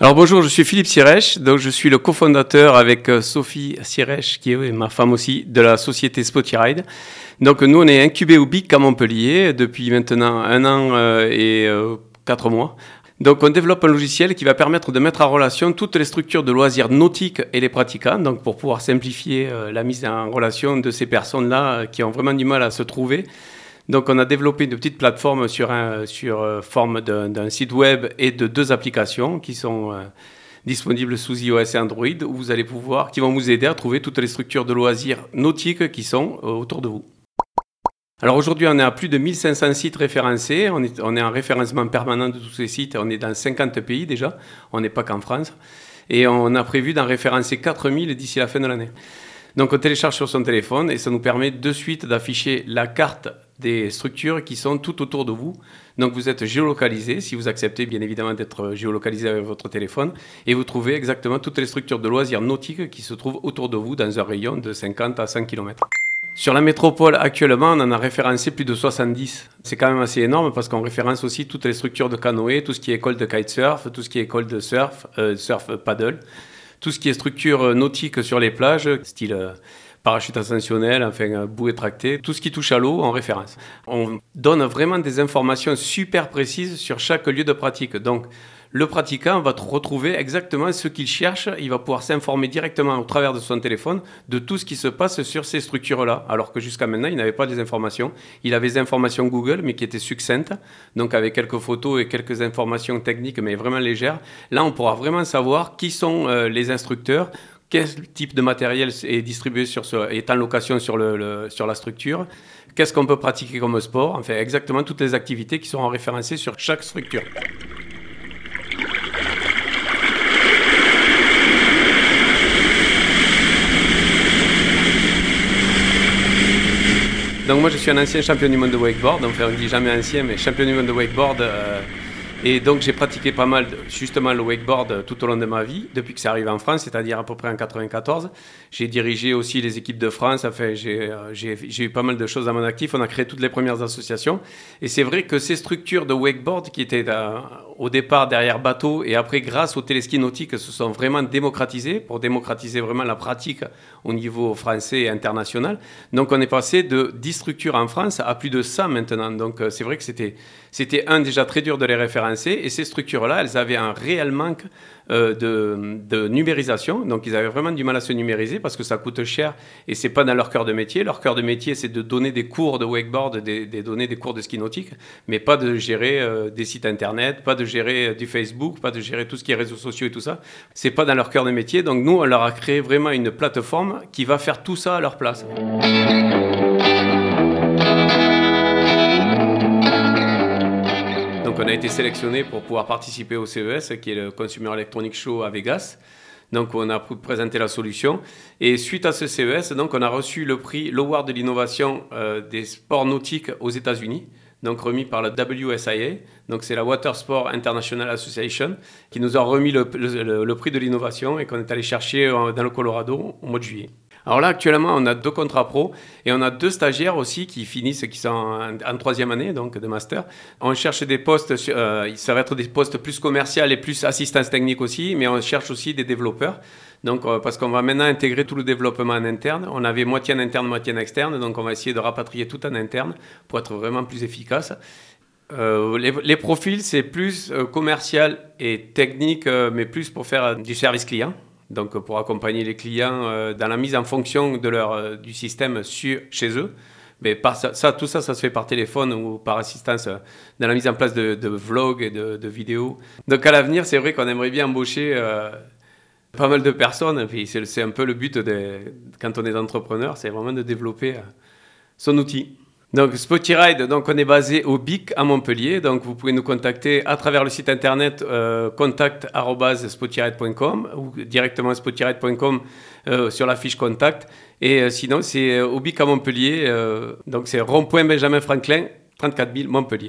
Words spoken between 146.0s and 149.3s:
de wakeboard qui étaient euh, au départ derrière bateau et